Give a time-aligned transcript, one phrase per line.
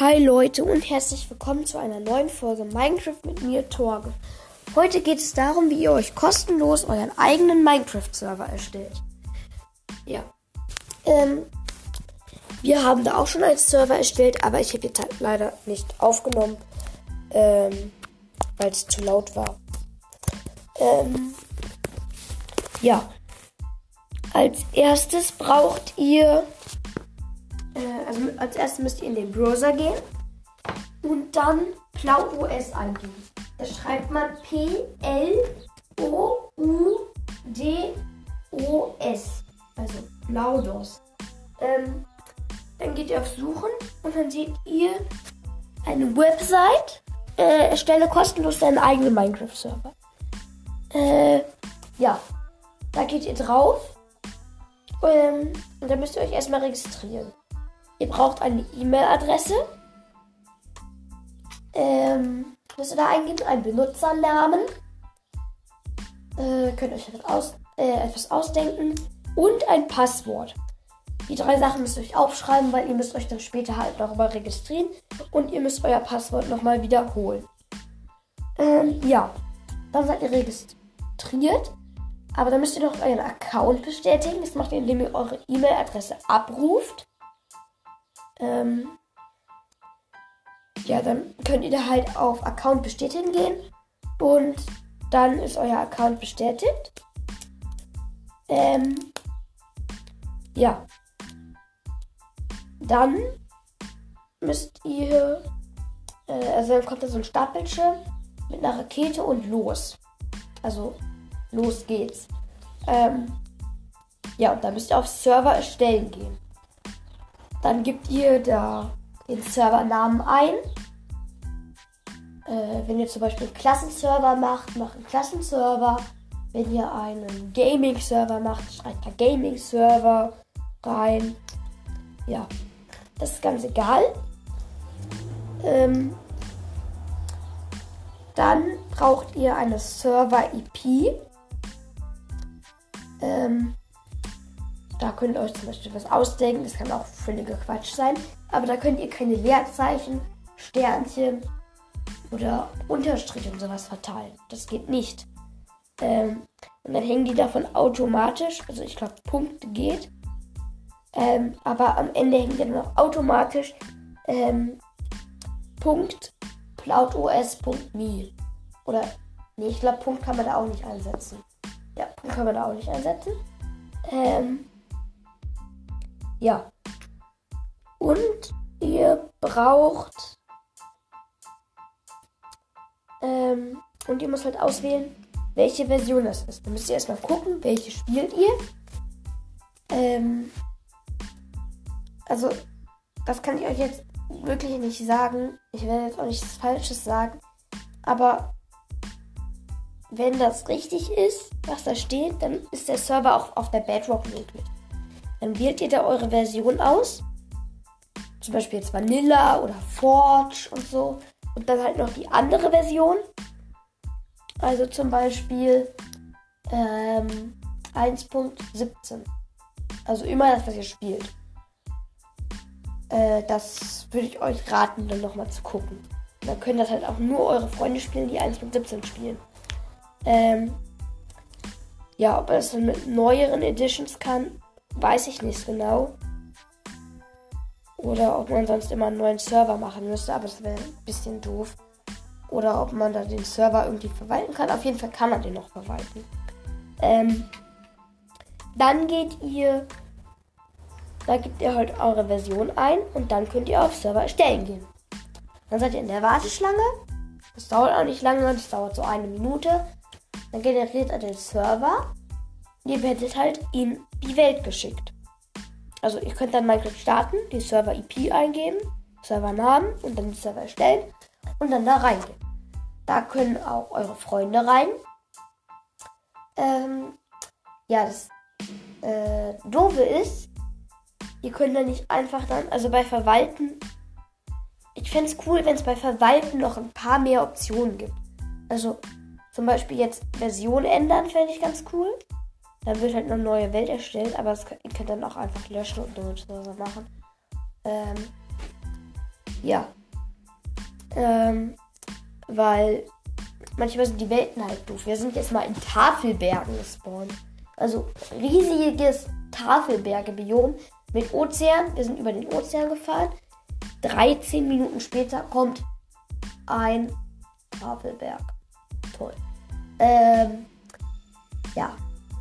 [0.00, 4.14] Hi Leute und herzlich willkommen zu einer neuen Folge Minecraft mit mir, Torge.
[4.76, 9.02] Heute geht es darum, wie ihr euch kostenlos euren eigenen Minecraft-Server erstellt.
[10.06, 10.22] Ja.
[11.04, 11.42] Ähm,
[12.62, 15.92] wir haben da auch schon einen Server erstellt, aber ich habe jetzt halt leider nicht
[15.98, 16.56] aufgenommen,
[17.32, 17.90] ähm,
[18.56, 19.58] weil es zu laut war.
[20.78, 21.34] Ähm,
[22.82, 23.12] ja.
[24.32, 26.44] Als erstes braucht ihr
[27.78, 30.00] äh, also als erstes müsst ihr in den Browser gehen
[31.02, 31.60] und dann
[31.92, 33.14] PlauOS eingeben.
[33.58, 35.44] Da schreibt man P-L-O-U-D-O-S.
[39.76, 39.94] Also
[40.26, 41.00] Plaudos.
[41.60, 42.04] Ähm,
[42.78, 43.70] dann geht ihr auf Suchen
[44.02, 44.90] und dann seht ihr
[45.86, 47.02] eine Website.
[47.36, 49.92] Äh, erstelle kostenlos deinen eigenen Minecraft-Server.
[50.92, 51.42] Äh,
[51.98, 52.20] ja.
[52.92, 53.96] Da geht ihr drauf.
[55.02, 57.32] Ähm, und dann müsst ihr euch erstmal registrieren.
[57.98, 59.54] Ihr braucht eine E-Mail-Adresse.
[61.72, 64.60] Ähm, müsst ihr da eingeben, einen Benutzernamen.
[66.36, 68.94] Äh, könnt euch etwas, aus, äh, etwas ausdenken.
[69.34, 70.54] Und ein Passwort.
[71.28, 74.28] Die drei Sachen müsst ihr euch aufschreiben, weil ihr müsst euch dann später halt nochmal
[74.28, 74.88] registrieren.
[75.30, 77.46] Und ihr müsst euer Passwort nochmal wiederholen.
[78.58, 79.30] Ähm, ja.
[79.92, 81.72] Dann seid ihr registriert.
[82.36, 84.40] Aber dann müsst ihr noch euren Account bestätigen.
[84.40, 87.07] Das macht ihr, indem ihr eure E-Mail-Adresse abruft.
[88.40, 88.88] Ähm,
[90.84, 93.56] ja, dann könnt ihr da halt auf Account bestätigen gehen
[94.20, 94.56] und
[95.10, 96.92] dann ist euer Account bestätigt.
[98.48, 99.12] Ähm,
[100.54, 100.86] ja.
[102.80, 103.18] Dann
[104.40, 105.42] müsst ihr,
[106.26, 107.96] äh, also dann kommt da so ein Startbildschirm
[108.48, 109.98] mit einer Rakete und los.
[110.62, 110.94] Also
[111.50, 112.28] los geht's.
[112.86, 113.26] Ähm,
[114.38, 116.38] ja, und dann müsst ihr auf Server erstellen gehen.
[117.62, 118.90] Dann gebt ihr da
[119.28, 120.54] den Servernamen ein.
[122.46, 125.98] Äh, wenn ihr zum Beispiel einen Klassenserver macht, macht einen Klassenserver.
[126.52, 130.32] Wenn ihr einen Gaming-Server macht, schreibt da Gaming-Server
[130.84, 131.36] rein.
[132.26, 132.46] Ja,
[133.18, 134.02] das ist ganz egal.
[135.62, 136.14] Ähm,
[138.34, 141.12] dann braucht ihr eine Server-IP.
[143.20, 143.74] Ähm,
[144.98, 146.64] da könnt ihr euch zum Beispiel was ausdenken.
[146.64, 148.14] Das kann auch völliger Quatsch sein.
[148.50, 150.20] Aber da könnt ihr keine Leerzeichen,
[150.56, 151.42] Sternchen
[152.30, 154.32] oder Unterstrich und sowas verteilen.
[154.48, 155.26] Das geht nicht.
[156.00, 156.42] Ähm,
[156.82, 158.60] und dann hängen die davon automatisch.
[158.68, 160.10] Also ich glaube, Punkte geht.
[161.14, 163.74] Ähm, aber am Ende hängt dann noch automatisch
[164.26, 164.78] ähm,
[165.80, 166.34] Punkt
[166.76, 168.30] plautos.me.
[168.84, 169.02] Oder,
[169.56, 171.42] nee, ich glaube, Punkt kann man da auch nicht einsetzen.
[171.96, 173.32] Ja, Punkt kann man da auch nicht einsetzen.
[174.10, 174.66] Ähm,
[176.40, 176.70] ja.
[177.98, 180.38] Und ihr braucht.
[183.20, 185.14] Ähm, und ihr müsst halt auswählen,
[185.54, 186.64] welche Version das ist.
[186.64, 188.50] Dann müsst ihr erstmal gucken, welche spielt ihr.
[189.90, 190.50] Ähm,
[192.26, 192.50] also,
[193.26, 195.58] das kann ich euch jetzt wirklich nicht sagen.
[195.72, 197.40] Ich werde jetzt auch nichts Falsches sagen.
[198.02, 198.54] Aber
[200.10, 204.24] wenn das richtig ist, was da steht, dann ist der Server auch auf der Bedrock
[204.26, 204.64] möglich.
[205.40, 207.22] Dann wählt ihr da eure Version aus.
[208.40, 211.18] Zum Beispiel jetzt Vanilla oder Forge und so.
[211.54, 213.16] Und dann halt noch die andere Version.
[214.60, 215.92] Also zum Beispiel
[216.72, 217.58] ähm,
[217.94, 219.24] 1.17.
[220.04, 221.24] Also immer das, was ihr spielt.
[223.10, 225.98] Äh, das würde ich euch raten, dann nochmal zu gucken.
[226.46, 229.38] dann können das halt auch nur eure Freunde spielen, die 1.17 spielen.
[230.24, 230.74] Ähm,
[232.16, 234.60] ja, ob er das dann mit neueren Editions kann,
[235.00, 236.14] Weiß ich nicht genau.
[237.96, 241.40] Oder ob man sonst immer einen neuen Server machen müsste, aber das wäre ein bisschen
[241.40, 241.76] doof.
[242.48, 244.70] Oder ob man da den Server irgendwie verwalten kann.
[244.70, 246.24] Auf jeden Fall kann man den noch verwalten.
[247.02, 247.44] Ähm,
[248.76, 249.86] dann geht ihr,
[251.26, 254.86] da gebt ihr halt eure Version ein und dann könnt ihr auf Server erstellen gehen.
[255.70, 256.82] Dann seid ihr in der Warteschlange.
[257.54, 259.84] Das dauert auch nicht lange, das dauert so eine Minute.
[260.52, 262.14] Dann generiert er den Server
[262.88, 265.12] ihr werdet halt in die Welt geschickt.
[266.00, 268.78] Also ihr könnt dann Minecraft starten, die Server-IP eingeben,
[269.22, 271.12] Servernamen und dann den Server erstellen
[271.58, 272.34] und dann da reingehen.
[273.04, 274.88] Da können auch eure Freunde rein.
[276.56, 277.18] Ähm,
[277.88, 278.28] ja, das
[279.02, 280.48] äh, Doofe ist,
[281.42, 283.78] ihr könnt da nicht einfach dann, also bei Verwalten,
[284.94, 288.14] ich fände es cool, wenn es bei Verwalten noch ein paar mehr Optionen gibt.
[288.68, 288.98] Also
[289.52, 292.08] zum Beispiel jetzt Version ändern, fände ich ganz cool.
[292.84, 295.68] Dann wird halt eine neue Welt erstellt, aber das könnt, ihr könnt dann auch einfach
[295.68, 297.06] löschen und damit Server machen.
[297.84, 298.16] Ähm,
[299.62, 299.88] ja.
[301.16, 301.76] Ähm,
[302.46, 303.04] weil
[303.76, 305.06] manchmal sind die Welten halt doof.
[305.06, 307.32] Wir sind jetzt mal in Tafelbergen gespawnt.
[307.76, 310.74] Also riesiges Tafelberge-Biom
[311.12, 311.94] mit Ozean.
[311.96, 313.30] Wir sind über den Ozean gefahren.
[314.02, 315.82] 13 Minuten später kommt
[316.66, 317.12] ein
[317.80, 318.42] Tafelberg.
[319.16, 319.34] Toll.
[319.98, 320.66] Ähm,
[321.74, 321.96] ja,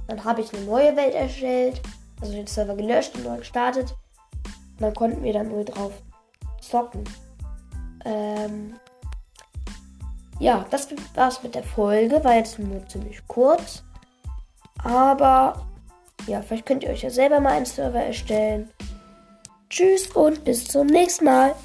[0.07, 1.81] dann habe ich eine neue Welt erstellt,
[2.21, 3.95] also den Server gelöscht und neu gestartet.
[4.44, 5.92] Und dann konnten wir dann nur drauf
[6.62, 7.04] zocken.
[8.06, 8.75] Ähm,
[10.39, 12.24] ja, das war's mit der Folge.
[12.24, 13.83] War jetzt nur ziemlich kurz.
[14.83, 15.65] Aber
[16.27, 18.69] ja, vielleicht könnt ihr euch ja selber mal einen Server erstellen.
[19.69, 21.56] Tschüss und bis zum nächsten Mal.